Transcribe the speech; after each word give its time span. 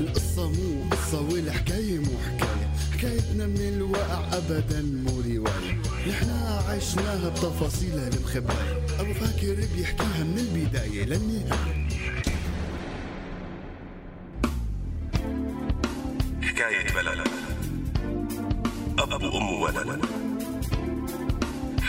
القصة 0.00 0.48
مو 0.50 0.88
قصة 0.90 1.20
والحكاية 1.20 1.98
مو 1.98 2.18
حكاية. 2.26 2.70
حكايتنا 2.92 3.46
من 3.46 3.60
الواقع 3.76 4.36
أبدا 4.36 4.82
مو 4.82 5.20
رواية. 5.20 5.82
نحنا 6.08 6.62
عشناها 6.68 7.28
بتفاصيلها 7.28 8.08
المخبأة 8.08 8.76
أبو 9.00 9.14
فاكر 9.14 9.54
بيحكيها 9.76 10.24
من 10.24 10.38
البداية 10.38 11.04
للنهاية. 11.04 11.88
حكاية 16.42 16.94
بلد. 16.94 17.28
أب 18.98 19.22
وأم 19.22 19.52
وولد 19.52 20.00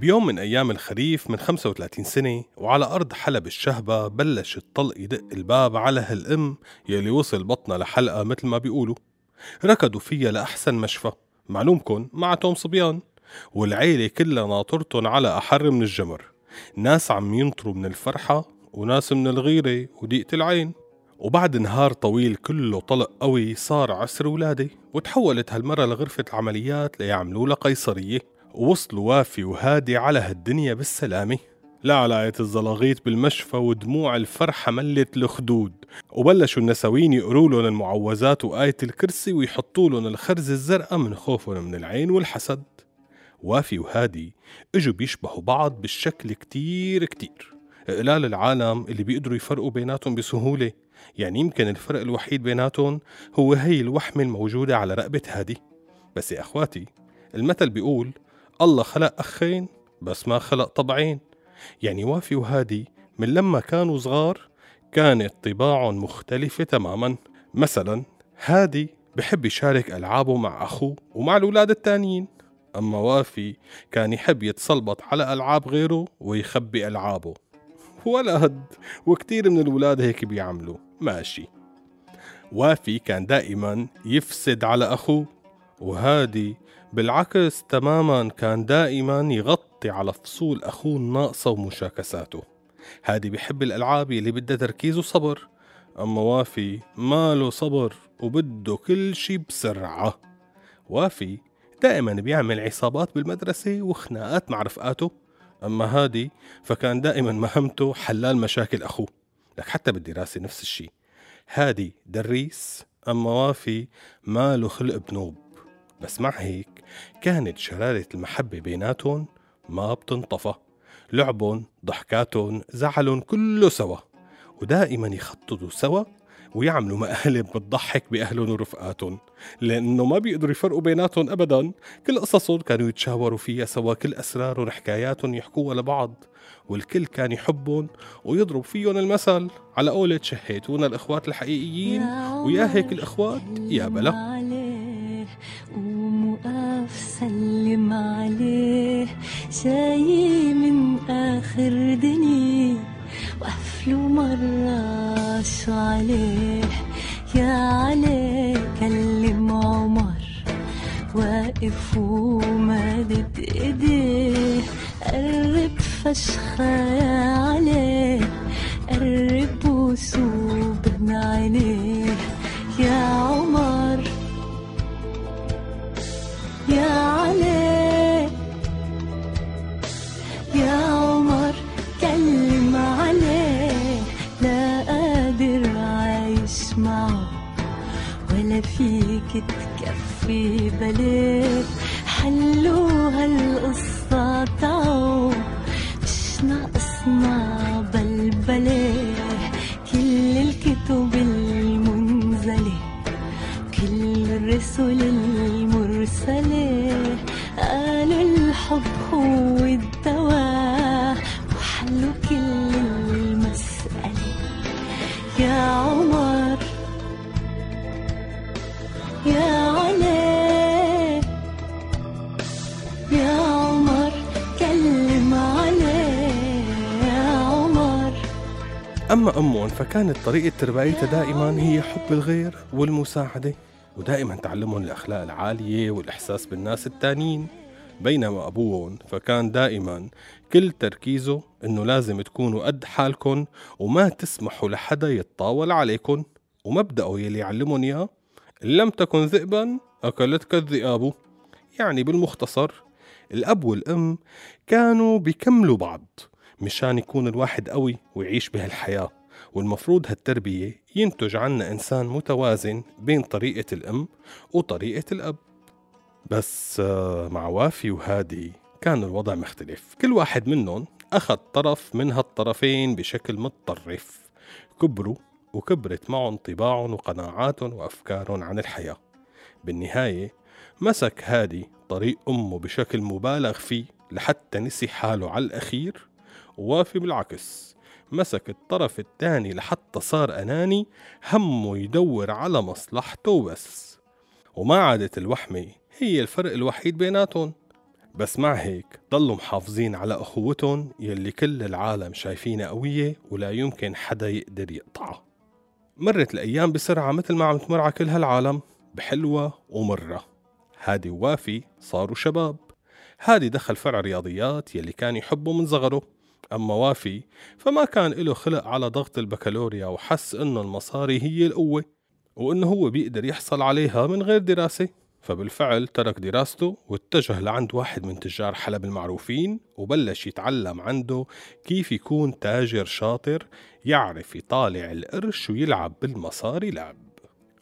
بيوم 0.00 0.26
من 0.26 0.38
أيام 0.38 0.70
الخريف 0.70 1.30
من 1.30 1.36
35 1.36 2.04
سنة 2.04 2.44
وعلى 2.56 2.84
أرض 2.84 3.12
حلب 3.12 3.46
الشهبة 3.46 4.08
بلش 4.08 4.56
الطلق 4.56 4.98
يدق 4.98 5.24
الباب 5.32 5.76
على 5.76 6.00
هالأم 6.00 6.56
يلي 6.88 7.10
وصل 7.10 7.44
بطنها 7.44 7.78
لحلقة 7.78 8.22
مثل 8.22 8.46
ما 8.46 8.58
بيقولوا. 8.58 8.94
ركضوا 9.64 10.00
فيها 10.00 10.30
لأحسن 10.30 10.74
مشفى. 10.74 11.12
معلومكن 11.48 12.08
معتهم 12.12 12.54
صبيان 12.54 13.00
والعيلة 13.54 14.06
كلها 14.06 14.46
ناطرتن 14.46 15.06
على 15.06 15.38
أحر 15.38 15.70
من 15.70 15.82
الجمر. 15.82 16.24
ناس 16.76 17.10
عم 17.10 17.34
ينطروا 17.34 17.74
من 17.74 17.86
الفرحة 17.86 18.48
وناس 18.72 19.12
من 19.12 19.26
الغيرة 19.26 19.88
وضيقة 20.02 20.34
العين. 20.34 20.72
وبعد 21.18 21.56
نهار 21.56 21.92
طويل 21.92 22.36
كله 22.36 22.80
طلق 22.80 23.10
قوي 23.20 23.54
صار 23.54 23.92
عسر 23.92 24.26
ولادة 24.26 24.68
وتحولت 24.94 25.52
هالمرة 25.52 25.84
لغرفة 25.84 26.24
العمليات 26.28 27.00
ليعملوا 27.00 27.46
لها 27.46 27.54
قيصرية. 27.54 28.39
ووصلوا 28.54 29.08
وافي 29.08 29.44
وهادي 29.44 29.96
على 29.96 30.18
هالدنيا 30.18 30.74
بالسلامة. 30.74 31.38
لعلعت 31.84 32.40
الزلاغيط 32.40 33.04
بالمشفى 33.04 33.56
ودموع 33.56 34.16
الفرحة 34.16 34.72
ملت 34.72 35.16
الخدود. 35.16 35.72
وبلشوا 36.12 36.62
النسوين 36.62 37.12
يقروا 37.12 37.48
لهم 37.48 37.64
المعوذات 37.66 38.44
وآية 38.44 38.76
الكرسي 38.82 39.32
ويحطوا 39.32 39.90
لهم 39.90 40.06
الخرزة 40.06 40.52
الزرقاء 40.52 40.98
من 40.98 41.14
خوفهم 41.14 41.64
من 41.64 41.74
العين 41.74 42.10
والحسد. 42.10 42.62
وافي 43.42 43.78
وهادي 43.78 44.34
إجوا 44.74 44.94
بيشبهوا 44.94 45.40
بعض 45.40 45.80
بالشكل 45.80 46.32
كتير 46.32 47.04
كتير. 47.04 47.54
قلال 47.88 48.24
العالم 48.24 48.84
اللي 48.88 49.02
بيقدروا 49.04 49.36
يفرقوا 49.36 49.70
بيناتهم 49.70 50.14
بسهولة. 50.14 50.72
يعني 51.18 51.40
يمكن 51.40 51.68
الفرق 51.68 52.00
الوحيد 52.00 52.42
بيناتهم 52.42 53.00
هو 53.34 53.52
هي 53.52 53.80
الوحمة 53.80 54.22
الموجودة 54.22 54.76
على 54.76 54.94
رقبة 54.94 55.22
هادي. 55.28 55.58
بس 56.16 56.32
يا 56.32 56.40
أخواتي 56.40 56.86
المثل 57.34 57.70
بيقول 57.70 58.12
الله 58.62 58.82
خلق 58.82 59.14
أخين 59.18 59.68
بس 60.02 60.28
ما 60.28 60.38
خلق 60.38 60.66
طبعين. 60.66 61.20
يعني 61.82 62.04
وافي 62.04 62.34
وهادي 62.34 62.88
من 63.18 63.34
لما 63.34 63.60
كانوا 63.60 63.98
صغار 63.98 64.40
كانت 64.92 65.34
طباعهم 65.42 66.04
مختلفة 66.04 66.64
تماما. 66.64 67.16
مثلا 67.54 68.04
هادي 68.44 68.88
بحب 69.16 69.44
يشارك 69.44 69.90
ألعابه 69.92 70.36
مع 70.36 70.64
أخوه 70.64 70.96
ومع 71.14 71.36
الأولاد 71.36 71.70
التانيين. 71.70 72.28
أما 72.76 72.98
وافي 72.98 73.56
كان 73.92 74.12
يحب 74.12 74.42
يتسلبط 74.42 75.02
على 75.02 75.32
ألعاب 75.32 75.68
غيره 75.68 76.04
ويخبي 76.20 76.86
ألعابه. 76.86 77.34
ولا 78.06 78.44
هد 78.44 78.64
وكتير 79.06 79.50
من 79.50 79.60
الولاد 79.60 80.00
هيك 80.00 80.24
بيعملوا. 80.24 80.76
ماشي. 81.00 81.48
وافي 82.52 82.98
كان 82.98 83.26
دائما 83.26 83.86
يفسد 84.04 84.64
على 84.64 84.84
أخوه. 84.84 85.39
وهادي. 85.80 86.56
بالعكس 86.92 87.64
تماما 87.68 88.28
كان 88.28 88.66
دائما 88.66 89.34
يغطي 89.34 89.90
على 89.90 90.12
فصول 90.12 90.64
أخوه 90.64 90.96
الناقصة 90.96 91.50
ومشاكساته. 91.50 92.42
هادي 93.04 93.30
بحب 93.30 93.62
الألعاب 93.62 94.12
اللي 94.12 94.32
بدها 94.32 94.56
تركيز 94.56 94.98
وصبر. 94.98 95.48
أما 95.98 96.20
وافي 96.20 96.80
ماله 96.96 97.50
صبر 97.50 97.94
وبده 98.20 98.76
كل 98.76 99.14
شي 99.14 99.38
بسرعة. 99.38 100.20
وافي 100.88 101.38
دائما 101.82 102.12
بيعمل 102.12 102.60
عصابات 102.60 103.14
بالمدرسة 103.14 103.82
وخناقات 103.82 104.50
مع 104.50 104.62
رفقاته. 104.62 105.10
أما 105.64 105.84
هادي 105.84 106.30
فكان 106.64 107.00
دائما 107.00 107.32
مهمته 107.32 107.94
حلال 107.94 108.36
مشاكل 108.36 108.82
أخوه. 108.82 109.08
لك 109.58 109.68
حتى 109.68 109.92
بالدراسة 109.92 110.40
نفس 110.40 110.62
الشي. 110.62 110.90
هادي 111.54 111.96
دريس 112.06 112.84
أما 113.08 113.30
وافي 113.30 113.88
ماله 114.24 114.68
خلق 114.68 114.96
بنوب. 114.96 115.49
بس 116.00 116.20
مع 116.20 116.32
هيك 116.36 116.68
كانت 117.22 117.58
شرارة 117.58 118.06
المحبة 118.14 118.60
بيناتهم 118.60 119.26
ما 119.68 119.94
بتنطفى. 119.94 120.54
لعبهم 121.12 121.64
ضحكاتهم 121.84 122.62
زعلهم 122.70 123.20
كله 123.20 123.68
سوا. 123.68 123.96
ودائما 124.62 125.08
يخططوا 125.08 125.70
سوا 125.70 126.04
ويعملوا 126.54 126.98
مقالب 126.98 127.46
بتضحك 127.46 128.04
بأهلهم 128.10 128.50
ورفقاتهم. 128.50 129.18
لأنه 129.60 130.04
ما 130.04 130.18
بيقدروا 130.18 130.50
يفرقوا 130.50 130.80
بيناتهم 130.80 131.30
أبدا. 131.30 131.72
كل 132.06 132.18
قصصهم 132.18 132.60
كانوا 132.60 132.88
يتشاوروا 132.88 133.38
فيها 133.38 133.64
سوا 133.64 133.94
كل 133.94 134.14
أسرارهم 134.14 134.70
حكاياتهم 134.70 135.34
يحكوها 135.34 135.74
لبعض. 135.74 136.24
والكل 136.68 137.06
كان 137.06 137.32
يحبهم 137.32 137.88
ويضرب 138.24 138.64
فيهم 138.64 138.96
المثل. 138.96 139.50
على 139.76 139.90
قولة 139.90 140.20
شهيتونا 140.22 140.86
الإخوات 140.86 141.28
الحقيقيين. 141.28 142.02
ويا 142.44 142.74
هيك 142.74 142.92
الإخوات 142.92 143.42
يا 143.58 143.88
بلا. 143.88 144.39
جاي 149.64 150.54
من 150.54 150.98
آخر 151.10 151.94
دنيا 152.02 152.76
وقفله 153.40 153.98
مرة 153.98 155.42
عليه 155.68 156.64
يا 157.34 157.52
علي 157.52 158.56
كلم 158.80 159.52
عمر 159.52 160.20
واقف 161.14 161.96
ومادد 161.96 163.38
ايديه 163.54 164.60
قرب 165.12 165.78
فشخة 165.78 166.64
يا 166.94 167.34
علي 167.38 167.99
الرسل 204.40 205.00
المرسلة 205.02 206.92
قالوا 207.58 208.22
الحب 208.22 208.82
هو 209.12 209.56
الدواء 209.56 211.16
وحلوا 211.56 212.12
كل 212.28 212.74
المسألة. 213.14 214.12
يا 215.38 215.60
عمر 215.60 216.58
يا 219.26 219.70
علي 219.70 221.20
يا 223.12 223.40
عمر 223.40 224.12
كلم 224.58 225.34
عليه 225.34 226.64
يا 227.04 227.28
عمر. 227.38 228.12
أما 229.10 229.38
أمهم 229.38 229.68
فكانت 229.68 230.16
طريقة 230.24 230.52
تربايتها 230.58 231.06
دائما 231.06 231.62
هي 231.62 231.82
حب 231.82 232.12
الغير 232.12 232.54
والمساعدة. 232.72 233.54
ودائما 233.96 234.36
تعلمهم 234.36 234.82
الأخلاق 234.82 235.22
العالية 235.22 235.90
والإحساس 235.90 236.46
بالناس 236.46 236.86
التانيين 236.86 237.46
بينما 238.00 238.46
أبوهم 238.46 238.98
فكان 239.08 239.50
دائما 239.52 240.08
كل 240.52 240.72
تركيزه 240.72 241.42
إنه 241.64 241.84
لازم 241.84 242.20
تكونوا 242.20 242.66
قد 242.66 242.84
حالكن 242.84 243.46
وما 243.78 244.08
تسمحوا 244.08 244.68
لحدا 244.68 245.12
يتطاول 245.12 245.72
عليكن 245.72 246.24
ومبدأه 246.64 247.20
يلي 247.20 247.38
يعلمهم 247.38 247.84
إياه. 247.84 248.08
إن 248.64 248.68
لم 248.68 248.90
تكن 248.90 249.24
ذئبا 249.24 249.78
أكلتك 250.04 250.54
الذئاب. 250.54 251.12
يعني 251.78 252.02
بالمختصر 252.02 252.70
الأب 253.32 253.64
والأم 253.64 254.18
كانوا 254.66 255.18
بيكملوا 255.18 255.76
بعض 255.76 256.20
مشان 256.60 256.98
يكون 256.98 257.28
الواحد 257.28 257.68
قوي 257.70 257.96
ويعيش 258.14 258.50
بهالحياة. 258.50 259.19
والمفروض 259.52 260.06
هالتربية 260.08 260.82
ينتج 260.96 261.36
عنا 261.36 261.70
إنسان 261.70 262.06
متوازن 262.06 262.82
بين 262.98 263.22
طريقة 263.22 263.74
الأم 263.74 264.08
وطريقة 264.52 265.04
الأب. 265.12 265.36
بس 266.30 266.80
آه، 266.80 267.28
مع 267.28 267.46
وافي 267.46 267.90
وهادي 267.90 268.52
كان 268.80 269.04
الوضع 269.04 269.34
مختلف. 269.34 269.94
كل 270.00 270.12
واحد 270.12 270.48
منهم 270.48 270.86
أخذ 271.12 271.36
طرف 271.36 271.94
من 271.94 272.12
هالطرفين 272.12 272.96
بشكل 272.96 273.36
متطرف. 273.36 274.20
كبروا 274.82 275.16
وكبرت 275.52 276.10
معهم 276.10 276.36
طباعهم 276.36 276.92
وقناعاتهم 276.92 277.72
وأفكارهم 277.74 278.42
عن 278.42 278.58
الحياة. 278.58 278.96
بالنهاية 279.64 280.34
مسك 280.80 281.22
هادي 281.24 281.68
طريق 281.88 282.18
أمه 282.28 282.58
بشكل 282.58 283.00
مبالغ 283.00 283.52
فيه 283.52 283.84
لحتى 284.12 284.58
نسي 284.58 284.88
حاله 284.88 285.30
على 285.30 285.44
الأخير. 285.44 286.08
ووافي 286.58 286.98
بالعكس 286.98 287.76
مسك 288.12 288.50
الطرف 288.50 289.00
الثاني 289.00 289.52
لحتى 289.52 290.00
صار 290.00 290.42
أناني 290.42 290.86
همه 291.32 291.78
يدور 291.78 292.30
على 292.30 292.62
مصلحته 292.62 293.42
بس. 293.42 293.98
وما 294.54 294.78
عادت 294.78 295.18
الوحمة 295.18 295.66
هي 295.98 296.20
الفرق 296.20 296.52
الوحيد 296.52 296.98
بيناتهم. 296.98 297.52
بس 298.14 298.38
مع 298.38 298.52
هيك 298.52 299.00
ضلوا 299.10 299.36
محافظين 299.36 299.94
على 299.94 300.14
أخوتهم 300.14 300.92
يلي 301.00 301.32
كل 301.32 301.62
العالم 301.62 302.14
شايفينها 302.14 302.68
قوية 302.68 303.16
ولا 303.30 303.50
يمكن 303.50 303.96
حدا 303.96 304.28
يقدر 304.28 304.72
يقطعها. 304.72 305.24
مرت 305.96 306.34
الأيام 306.34 306.72
بسرعة 306.72 307.12
مثل 307.12 307.34
ما 307.34 307.44
عم 307.44 307.58
تمر 307.58 307.80
على 307.80 307.92
كل 307.92 308.08
هالعالم 308.08 308.60
بحلوة 308.94 309.52
ومرة. 309.68 310.24
هادي 310.84 311.10
ووافي 311.10 311.62
صاروا 311.80 312.14
شباب. 312.14 312.56
هادي 313.24 313.48
دخل 313.48 313.76
فرع 313.76 314.00
رياضيات 314.00 314.74
يلي 314.74 314.92
كان 314.92 315.16
يحبه 315.16 315.52
من 315.52 315.66
صغره. 315.66 316.02
أما 316.52 316.74
وافي 316.74 317.22
فما 317.58 317.84
كان 317.84 318.12
له 318.12 318.34
خلق 318.34 318.66
على 318.66 318.86
ضغط 318.86 319.18
البكالوريا 319.18 319.86
وحس 319.86 320.34
إنه 320.34 320.60
المصاري 320.60 321.22
هي 321.22 321.46
القوة 321.46 321.84
وإنه 322.36 322.66
هو 322.66 322.90
بيقدر 322.90 323.24
يحصل 323.24 323.62
عليها 323.62 324.06
من 324.06 324.22
غير 324.22 324.38
دراسة. 324.38 324.88
فبالفعل 325.22 325.88
ترك 325.88 326.18
دراسته 326.18 326.76
واتجه 326.88 327.40
لعند 327.40 327.74
واحد 327.74 328.06
من 328.06 328.20
تجار 328.20 328.54
حلب 328.54 328.84
المعروفين 328.84 329.60
وبلش 329.76 330.26
يتعلم 330.26 330.80
عنده 330.80 331.26
كيف 331.64 331.92
يكون 331.92 332.38
تاجر 332.38 332.84
شاطر 332.84 333.46
يعرف 333.84 334.36
يطالع 334.36 334.92
القرش 334.92 335.50
ويلعب 335.50 335.94
بالمصاري 336.02 336.70
لعب. 336.70 336.96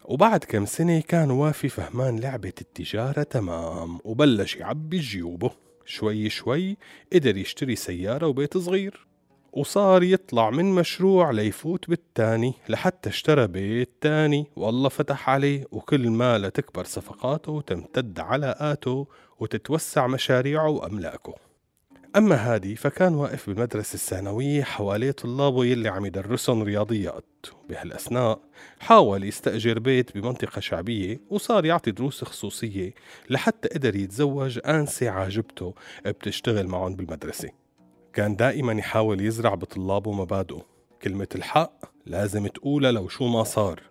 وبعد 0.05 0.45
كم 0.45 0.67
سنة 0.67 1.01
كان 1.01 1.31
وافي 1.31 1.69
فهمان 1.69 2.21
لعبة 2.21 2.53
التجارة 2.61 3.23
تمام 3.23 3.99
وبلش 4.05 4.57
يعبي 4.57 4.99
جيوبه. 4.99 5.68
شوي 5.89 6.31
شوي 6.31 6.77
قدر 7.13 7.37
يشتري 7.37 7.77
سيارة 7.77 8.27
وبيت 8.27 8.59
صغير 8.59 9.07
وصار 9.53 10.03
يطلع 10.03 10.51
من 10.51 10.75
مشروع 10.75 11.31
ليفوت 11.31 11.89
بالتاني 11.91 12.55
لحتى 12.69 13.09
اشترى 13.09 13.47
بيت 13.47 13.91
تاني. 14.01 14.47
والله 14.57 14.89
فتح 14.89 15.31
عليه 15.31 15.65
وكل 15.73 16.11
ما 16.11 16.39
لا 16.39 16.49
تكبر 16.49 16.85
صفقاته 16.85 17.53
وتمتد 17.53 18.21
علاقاته 18.21 19.07
وتتوسع 19.41 20.07
مشاريعه 20.07 20.69
وأملاكه. 20.69 21.48
أما 22.17 22.37
هادي 22.37 22.77
فكان 22.77 23.15
واقف 23.15 23.51
بالمدرسة 23.51 23.95
الثانوية 23.95 24.63
حواليه 24.63 25.11
طلابه 25.11 25.65
يلي 25.65 25.89
عم 25.89 26.07
يدرسهم 26.07 26.63
رياضيات. 26.63 27.47
بهالأثناء 27.69 28.41
حاول 28.81 29.25
يستأجر 29.25 29.79
بيت 29.79 30.19
بمنطقة 30.19 30.61
شعبية 30.61 31.21
وصار 31.31 31.65
يعطي 31.65 31.91
دروس 31.91 32.25
خصوصية 32.25 32.95
لحتى 33.31 33.69
قدر 33.69 33.97
يتزوج 33.97 34.61
أنسة 34.67 35.11
عاجبته 35.11 35.75
بتشتغل 36.07 36.67
معهم 36.67 36.97
بالمدرسة. 36.97 37.49
كان 38.13 38.37
دائما 38.37 38.73
يحاول 38.73 39.21
يزرع 39.21 39.55
بطلابه 39.55 40.13
مبادئه. 40.13 40.67
كلمة 41.03 41.29
الحق 41.35 41.85
لازم 42.07 42.47
تقولها 42.47 42.93
لو 42.93 43.09
شو 43.09 43.27
ما 43.27 43.45
صار. 43.45 43.83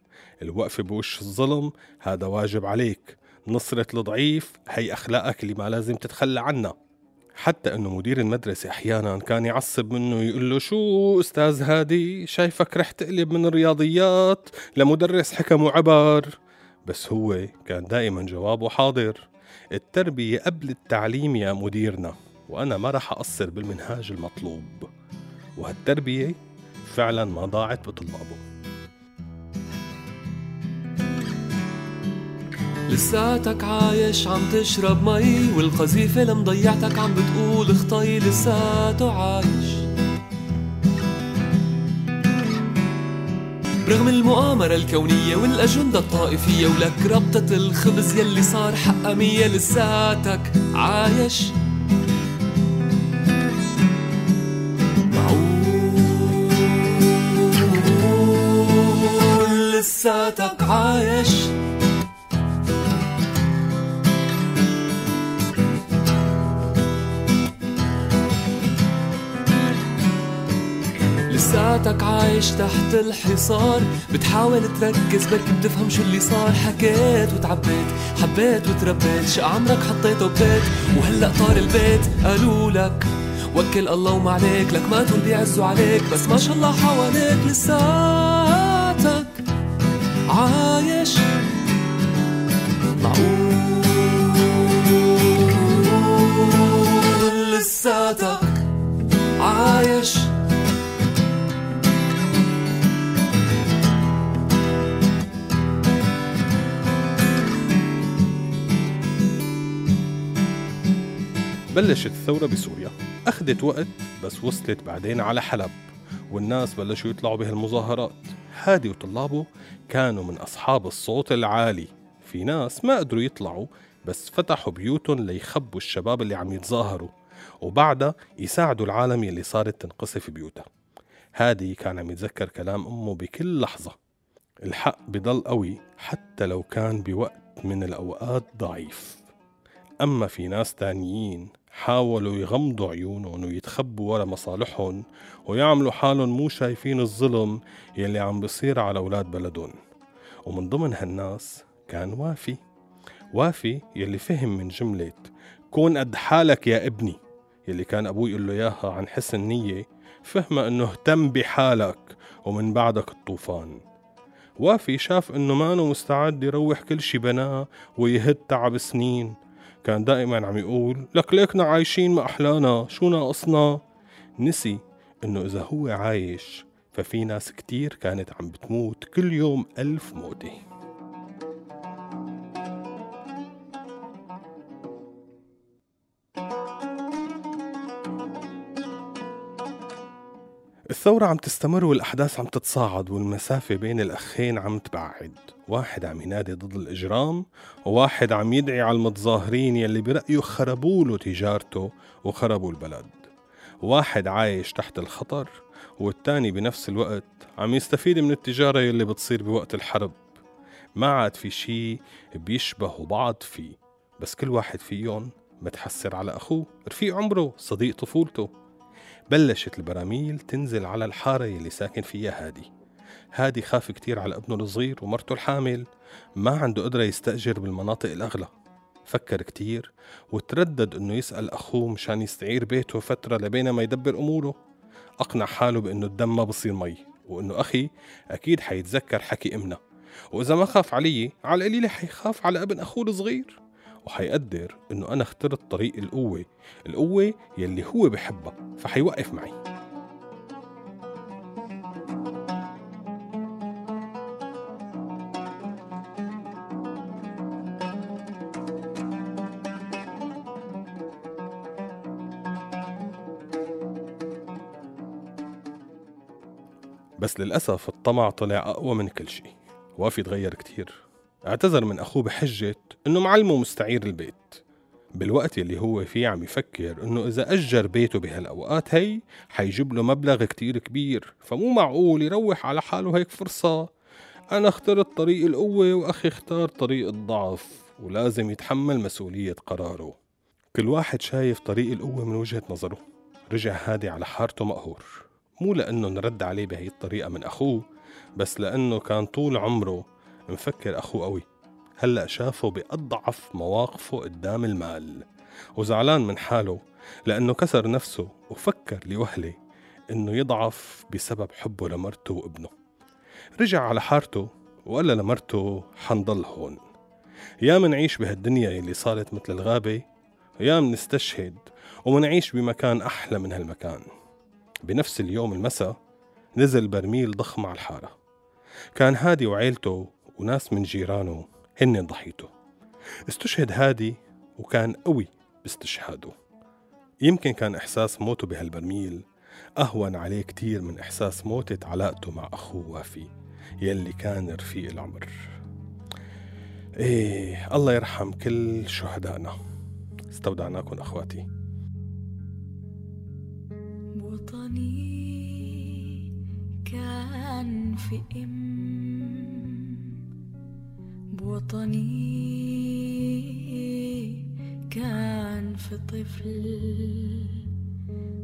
الوقفة 0.41 0.83
بوش 0.83 1.21
الظلم 1.21 1.71
هذا 1.99 2.27
واجب 2.27 2.65
عليك. 2.65 3.17
نصرة 3.47 3.87
الضعيف 3.99 4.53
هي 4.69 4.93
أخلاقك 4.93 5.43
اللي 5.43 5.53
ما 5.53 5.69
لازم 5.69 5.95
تتخلى 5.95 6.39
عنها. 6.39 6.86
حتى 7.37 7.75
إنه 7.75 7.95
مدير 7.95 8.19
المدرسة 8.19 8.69
أحيانا 8.69 9.19
كان 9.19 9.45
يعصب 9.45 9.93
منه 9.93 10.21
يقول 10.21 10.49
له 10.49 10.59
شو 10.59 11.19
أستاذ 11.19 11.61
هادي 11.61 12.27
شايفك 12.27 12.77
رح 12.77 12.91
تقلب 12.91 13.31
من 13.33 13.45
الرياضيات 13.45 14.49
لمدرس 14.77 15.33
حكم 15.33 15.63
وعبر 15.63 16.37
بس 16.87 17.13
هو 17.13 17.47
كان 17.65 17.83
دائما 17.83 18.23
جوابه 18.23 18.69
حاضر. 18.69 19.27
التربية 19.71 20.39
قبل 20.39 20.69
التعليم 20.69 21.35
يا 21.35 21.53
مديرنا 21.53 22.15
وأنا 22.49 22.77
ما 22.77 22.91
رح 22.91 23.11
أقصر 23.11 23.49
بالمنهاج 23.49 24.11
المطلوب. 24.11 24.63
وهالتربية 25.57 26.35
فعلا 26.95 27.25
ما 27.25 27.45
ضاعت 27.45 27.87
بطلابه. 27.87 28.46
لساتك 32.97 33.63
عايش 33.63 34.27
عم 34.27 34.41
تشرب 34.53 35.03
مي 35.03 35.53
والقذيفة 35.55 36.21
اللي 36.21 36.33
مضيعتك 36.33 36.99
عم 36.99 37.13
بتقول 37.13 37.71
اخطي 37.71 38.19
لساته 38.19 39.11
عايش. 39.11 39.69
برغم 43.87 44.07
المؤامرة 44.07 44.75
الكونية 44.75 45.35
والأجندة 45.35 45.99
الطائفية 45.99 46.67
ولك 46.67 47.11
ربطة 47.11 47.55
الخبز 47.55 48.15
يلي 48.15 48.43
صار 48.43 48.75
حقها 48.75 49.13
مية 49.13 49.47
لساتك 49.47 50.51
عايش. 50.73 51.43
معقول 58.77 59.71
لساتك 59.79 60.63
عايش. 60.63 61.29
لساتك 71.47 72.03
عايش 72.03 72.51
تحت 72.51 72.93
الحصار. 72.93 73.81
بتحاول 74.13 74.61
تركز 74.81 75.25
بركي 75.25 75.51
بتفهم 75.59 75.89
شو 75.89 76.01
اللي 76.01 76.19
صار. 76.19 76.51
حكيت 76.51 77.33
وتعبيت 77.33 77.87
حبيت 78.21 78.67
وتربيت 78.67 79.29
شق 79.29 79.45
عمرك 79.45 79.79
حطيته 79.89 80.27
ببيت؟ 80.27 80.63
وهلأ 80.97 81.31
طار 81.39 81.57
البيت. 81.57 82.01
قالوا 82.25 82.71
لك 82.71 83.05
وكل 83.55 83.87
الله 83.87 84.11
وما 84.11 84.31
عليك 84.31 84.73
لك 84.73 84.81
ما 84.91 85.03
تقول 85.03 85.19
بيعزوا 85.19 85.65
عليك 85.65 86.03
بس 86.13 86.27
ما 86.27 86.37
شاء 86.37 86.55
الله 86.55 86.71
حواليك 86.71 87.37
لساتك 87.47 89.27
عايش. 90.29 91.17
معقول؟ 93.03 93.47
لساتك 97.57 98.39
عايش. 99.39 100.16
بلشت 111.77 112.07
الثورة 112.07 112.45
بسوريا. 112.45 112.91
أخذت 113.27 113.63
وقت 113.63 113.87
بس 114.23 114.43
وصلت 114.43 114.83
بعدين 114.83 115.21
على 115.21 115.41
حلب 115.41 115.71
والناس 116.31 116.73
بلشوا 116.73 117.09
يطلعوا 117.09 117.35
بهالمظاهرات 117.35 118.11
هادي 118.53 118.89
وطلابه 118.89 119.45
كانوا 119.89 120.23
من 120.23 120.37
أصحاب 120.37 120.87
الصوت 120.87 121.31
العالي. 121.31 121.87
في 122.21 122.43
ناس 122.43 122.85
ما 122.85 122.97
قدروا 122.97 123.21
يطلعوا 123.21 123.67
بس 124.05 124.29
فتحوا 124.29 124.73
بيوتهم 124.73 125.19
ليخبوا 125.19 125.77
الشباب 125.77 126.21
اللي 126.21 126.35
عم 126.35 126.53
يتظاهروا 126.53 127.09
وبعدها 127.61 128.15
يساعدوا 128.39 128.85
العالم 128.85 129.23
يلي 129.23 129.43
صارت 129.43 129.81
تنقصف 129.81 130.29
بيوتها. 130.29 130.65
هادي 131.35 131.75
كان 131.75 131.99
عم 131.99 132.11
يتذكر 132.11 132.49
كلام 132.49 132.87
أمه 132.87 133.15
بكل 133.15 133.59
لحظة. 133.59 133.91
الحق 134.63 134.99
بضل 135.07 135.41
قوي 135.41 135.77
حتى 135.97 136.45
لو 136.45 136.63
كان 136.63 137.01
بوقت 137.01 137.65
من 137.65 137.83
الأوقات 137.83 138.45
ضعيف. 138.57 139.17
أما 140.01 140.27
في 140.27 140.47
ناس 140.47 140.75
تانيين 140.75 141.49
حاولوا 141.77 142.35
يغمضوا 142.35 142.91
عيونهم 142.91 143.43
ويتخبوا 143.43 144.13
ورا 144.13 144.25
مصالحهم 144.25 145.03
ويعملوا 145.45 145.91
حالهم 145.91 146.29
مو 146.29 146.49
شايفين 146.49 146.99
الظلم 146.99 147.59
يلي 147.97 148.19
عم 148.19 148.39
بصير 148.39 148.79
على 148.79 148.99
أولاد 148.99 149.25
بلدهم. 149.31 149.73
ومن 150.45 150.69
ضمن 150.69 150.93
هالناس 150.93 151.63
كان 151.87 152.13
وافي. 152.13 152.57
وافي 153.33 153.81
يلي 153.95 154.17
فهم 154.17 154.57
من 154.57 154.67
جملة 154.67 155.13
كون 155.71 155.97
قد 155.97 156.15
حالك 156.15 156.67
يا 156.67 156.87
ابني 156.87 157.15
يلي 157.67 157.83
كان 157.83 158.07
أبوي 158.07 158.29
يقول 158.29 158.47
له 158.47 158.53
إياها 158.53 158.91
عن 158.91 159.07
حسن 159.07 159.39
نية 159.39 159.85
فهمها 160.23 160.67
إنه 160.67 160.83
اهتم 160.83 161.29
بحالك 161.29 162.17
ومن 162.45 162.73
بعدك 162.73 163.11
الطوفان. 163.11 163.81
وافي 164.59 164.97
شاف 164.97 165.31
إنه 165.31 165.53
مانو 165.53 165.89
مستعد 165.89 166.43
يروح 166.43 166.81
كل 166.81 167.01
شي 167.01 167.17
بناه 167.17 167.67
ويهد 167.97 168.35
تعب 168.35 168.77
سنين. 168.77 169.46
كان 169.87 170.03
دائما 170.03 170.47
عم 170.47 170.57
يقول 170.57 171.07
لك 171.15 171.33
ليكنا 171.33 171.63
عايشين 171.63 172.11
ما 172.11 172.25
أحلانا 172.25 172.85
شو 172.89 173.09
ناقصنا؟ 173.09 173.79
نسي 174.39 174.79
إنه 175.23 175.41
إذا 175.41 175.61
هو 175.61 175.87
عايش 175.87 176.65
ففي 176.91 177.25
ناس 177.25 177.51
كتير 177.51 177.93
كانت 177.93 178.29
عم 178.39 178.49
بتموت 178.49 179.03
كل 179.03 179.33
يوم 179.33 179.65
ألف 179.77 180.13
موتة. 180.13 180.51
الثورة 190.89 191.25
عم 191.25 191.37
تستمر 191.37 191.85
والأحداث 191.85 192.39
عم 192.39 192.45
تتصاعد 192.45 193.09
والمسافة 193.09 193.75
بين 193.75 193.99
الأخين 193.99 194.57
عم 194.57 194.79
تبعد. 194.79 195.56
واحد 195.67 196.05
عم 196.05 196.21
ينادي 196.21 196.53
ضد 196.53 196.75
الإجرام 196.75 197.45
وواحد 197.85 198.31
عم 198.31 198.53
يدعي 198.53 198.81
على 198.81 198.95
المتظاهرين 198.95 199.75
يلي 199.75 200.01
برأيه 200.01 200.39
خربوا 200.39 201.05
له 201.05 201.17
تجارته 201.17 201.91
وخربوا 202.23 202.71
البلد. 202.71 203.05
واحد 203.81 204.27
عايش 204.27 204.73
تحت 204.73 204.99
الخطر 204.99 205.49
والتاني 205.99 206.51
بنفس 206.51 206.89
الوقت 206.89 207.23
عم 207.57 207.75
يستفيد 207.75 208.19
من 208.19 208.31
التجارة 208.31 208.79
يلي 208.79 209.05
بتصير 209.05 209.43
بوقت 209.43 209.75
الحرب. 209.75 210.11
ما 210.95 211.07
عاد 211.07 211.35
في 211.35 211.49
شي 211.49 211.99
بيشبهوا 212.35 213.05
بعض 213.05 213.35
فيه 213.41 213.79
بس 214.19 214.35
كل 214.35 214.49
واحد 214.49 214.79
فيهم 214.79 215.29
متحسر 215.61 216.15
على 216.15 216.31
أخوه 216.31 216.65
رفيق 216.87 217.15
عمره 217.15 217.53
صديق 217.57 217.95
طفولته. 217.95 218.49
بلشت 219.31 219.79
البراميل 219.79 220.39
تنزل 220.39 220.85
على 220.85 221.05
الحارة 221.05 221.45
يلي 221.45 221.69
ساكن 221.69 222.01
فيها 222.01 222.47
هادي. 222.47 222.76
هادي 223.33 223.61
خاف 223.61 223.91
كتير 223.91 224.19
على 224.19 224.35
ابنه 224.35 224.55
الصغير 224.55 224.99
ومرته 225.01 225.33
الحامل. 225.33 225.85
ما 226.35 226.51
عنده 226.51 226.83
قدرة 226.83 227.03
يستأجر 227.03 227.59
بالمناطق 227.59 228.11
الأغلى. 228.11 228.47
فكر 229.05 229.41
كتير 229.41 229.91
وتردد 230.31 230.95
إنه 230.95 231.13
يسأل 231.13 231.51
أخوه 231.51 231.87
مشان 231.87 232.21
يستعير 232.21 232.65
بيته 232.65 232.99
فترة 232.99 233.37
لبين 233.37 233.69
ما 233.69 233.83
يدبر 233.83 234.15
أموره. 234.19 234.55
أقنع 235.19 235.45
حاله 235.45 235.81
بأنه 235.81 236.05
الدم 236.05 236.35
ما 236.35 236.43
بصير 236.43 236.73
مي 236.73 236.97
وأنه 237.29 237.59
أخي 237.59 237.89
أكيد 238.31 238.59
حيتذكر 238.59 239.19
حكي 239.19 239.55
إمنا. 239.55 239.77
وإذا 240.31 240.55
ما 240.55 240.65
خاف 240.65 240.93
علي 240.93 241.31
على 241.43 241.65
القليلة 241.65 241.87
حيخاف 241.87 242.45
على 242.45 242.61
ابن 242.61 242.79
أخوه 242.79 243.03
الصغير. 243.03 243.59
وحيقدر 244.05 244.75
إنه 244.91 245.13
أنا 245.13 245.23
اخترت 245.23 245.71
طريق 245.71 245.95
القوة 245.97 246.45
القوة 246.87 247.33
يلي 247.57 247.85
هو 247.85 248.09
بحبها 248.09 248.75
فحيوقف 248.77 249.33
معي. 249.33 249.66
بس 267.19 267.39
للأسف 267.39 267.89
الطمع 267.89 268.29
طلع 268.29 268.57
أقوى 268.69 268.95
من 268.95 269.07
كل 269.07 269.27
شيء 269.27 269.55
وافي 269.97 270.23
تغير 270.23 270.53
كتير. 270.53 270.93
اعتذر 271.47 271.85
من 271.85 271.99
أخوه 271.99 272.23
بحجة 272.23 272.75
إنه 273.07 273.19
معلمه 273.19 273.57
مستعير 273.57 274.03
البيت. 274.03 274.33
بالوقت 275.15 275.57
اللي 275.57 275.81
هو 275.81 276.05
فيه 276.05 276.27
عم 276.27 276.43
يفكر 276.43 277.03
إنه 277.03 277.27
إذا 277.27 277.53
أجر 277.53 277.87
بيته 277.87 278.19
بهالأوقات 278.19 278.95
هي 278.95 279.21
حيجيب 279.49 279.93
له 279.93 280.01
مبلغ 280.01 280.45
كتير 280.45 280.77
كبير. 280.77 281.33
فمو 281.39 281.69
معقول 281.69 282.21
يروح 282.21 282.65
على 282.65 282.81
حاله 282.81 283.17
هيك 283.17 283.29
فرصة. 283.29 283.89
أنا 284.51 284.69
اخترت 284.69 285.17
طريق 285.17 285.45
القوة 285.45 285.93
وأخي 285.93 286.27
اختار 286.27 286.69
طريق 286.69 287.07
الضعف 287.07 287.67
ولازم 287.99 288.49
يتحمل 288.49 288.99
مسؤولية 288.99 289.55
قراره. 289.65 290.15
كل 290.75 290.87
واحد 290.87 291.21
شايف 291.21 291.59
طريق 291.59 291.91
القوة 291.91 292.25
من 292.25 292.35
وجهة 292.35 292.63
نظره. 292.69 292.97
رجع 293.51 293.77
هادي 293.85 294.09
على 294.09 294.25
حارته 294.25 294.65
مقهور. 294.65 295.26
مو 295.61 295.73
لأنه 295.73 296.07
نرد 296.07 296.43
عليه 296.43 296.65
بهي 296.65 296.87
الطريقة 296.87 297.29
من 297.29 297.43
أخوه 297.43 297.81
بس 298.37 298.59
لأنه 298.59 298.99
كان 298.99 299.25
طول 299.25 299.57
عمره 299.57 300.05
مفكر 300.49 300.99
أخوه 300.99 301.25
قوي. 301.25 301.41
هلأ 301.97 302.27
شافه 302.27 302.69
بأضعف 302.69 303.55
مواقفه 303.55 304.17
قدام 304.17 304.65
المال 304.65 305.23
وزعلان 305.77 306.21
من 306.21 306.37
حاله 306.37 306.79
لأنه 307.25 307.53
كسر 307.53 307.87
نفسه 307.87 308.29
وفكر 308.49 308.99
لوهلة 309.05 309.53
إنه 310.11 310.31
يضعف 310.31 311.05
بسبب 311.13 311.51
حبه 311.51 311.89
لمرته 311.89 312.33
وابنه. 312.33 312.69
رجع 313.61 313.81
على 313.81 314.01
حارته 314.01 314.47
وقال 314.85 315.07
لمرته 315.07 315.83
حنضل 315.95 316.45
هون. 316.45 316.77
يا 317.61 317.77
منعيش 317.77 318.17
بهالدنيا 318.17 318.79
اللي 318.79 318.93
صارت 318.93 319.33
مثل 319.33 319.53
الغابة 319.53 320.01
يا 320.59 320.79
منستشهد 320.79 321.55
ومنعيش 322.05 322.51
بمكان 322.51 323.01
أحلى 323.01 323.39
من 323.39 323.51
هالمكان. 323.51 324.01
بنفس 324.83 325.19
اليوم 325.19 325.53
المساء 325.53 326.01
نزل 326.57 326.87
برميل 326.87 327.31
ضخم 327.31 327.65
على 327.65 327.75
الحارة. 327.75 328.17
كان 328.95 329.15
هادي 329.15 329.45
وعيلته 329.45 330.09
وناس 330.37 330.73
من 330.73 330.83
جيرانه 330.83 331.47
هن 331.81 332.05
ضحيته. 332.05 332.49
استشهد 333.29 333.71
هادي 333.71 334.15
وكان 334.59 334.93
قوي 334.93 335.27
باستشهاده. 335.63 336.31
يمكن 337.21 337.51
كان 337.51 337.75
إحساس 337.75 338.21
موته 338.21 338.47
بهالبرميل 338.47 339.25
أهون 339.77 340.15
عليه 340.15 340.41
كتير 340.41 340.81
من 340.81 340.99
إحساس 340.99 341.45
موتة 341.45 341.87
علاقته 341.87 342.31
مع 342.31 342.49
أخوه 342.53 342.87
وافي 342.87 343.27
يلي 343.81 344.13
كان 344.13 344.49
رفيق 344.49 344.91
العمر. 344.91 345.27
إيه 346.97 347.75
الله 347.75 347.93
يرحم 347.93 348.31
كل 348.31 348.89
شهدائنا. 348.89 349.53
استودعناكم 350.29 350.99
أخواتي. 350.99 351.56
وطني 354.37 356.31
كأن 356.85 357.95
في 357.95 358.21
إم 358.35 359.97
بوطني 361.33 362.07
كأن 364.89 365.75
في 365.75 365.97
طفل 365.97 366.53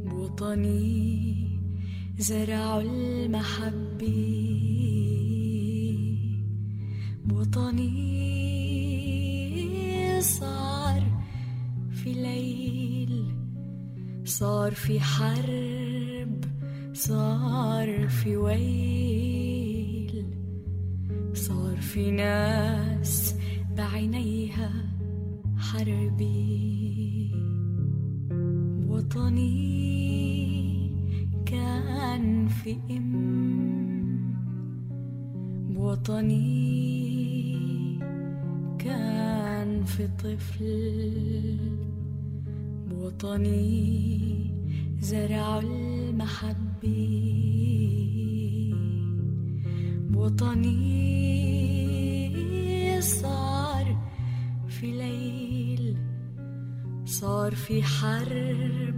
بوطني 0.05 1.33
زرع 2.17 2.79
المحبة 2.79 4.19
بوطني 7.25 8.21
صار 10.21 11.03
في 11.91 12.13
ليل 12.13 13.22
صار 14.25 14.71
في 14.71 14.99
حرب 14.99 16.45
صار 16.93 18.07
في 18.07 18.37
ويل 18.37 20.25
صار 21.33 21.77
في 21.77 22.11
ناس 22.11 23.35
بعينيها 23.77 24.71
حربي. 25.57 27.31
وطني 28.87 29.83
كان 31.45 32.47
في 32.47 32.77
إم 32.91 34.33
بوطني 35.69 36.83
كان 38.79 39.83
في 39.83 40.07
طفل. 40.07 41.92
بوطني 43.03 44.55
زرع 44.99 45.59
المحبة 45.59 46.99
بوطني 50.09 50.71
صار 53.01 53.97
في 54.67 54.91
ليل 54.91 55.97
صار 57.05 57.55
في 57.55 57.83
حرب 57.83 58.95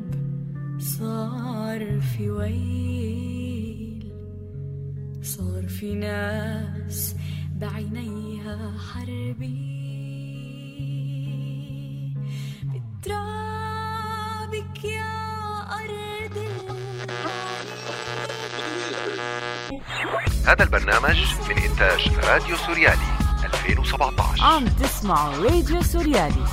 صار 0.79 2.01
في 2.01 2.29
ويل 2.29 4.11
صار 5.21 5.67
في 5.67 5.95
ناس 5.95 7.15
بعينيها 7.57 8.77
حربي. 8.77 9.74
هذا 20.47 20.63
البرنامج 20.63 21.17
من 21.49 21.57
إنتاج 21.57 22.11
راديو 22.23 22.55
سوريالي 22.55 23.01
2017 23.45 24.43
عم 24.43 24.67
تسمعوا 24.67 25.43
راديو 25.43 25.81
سوريالي. 25.81 26.45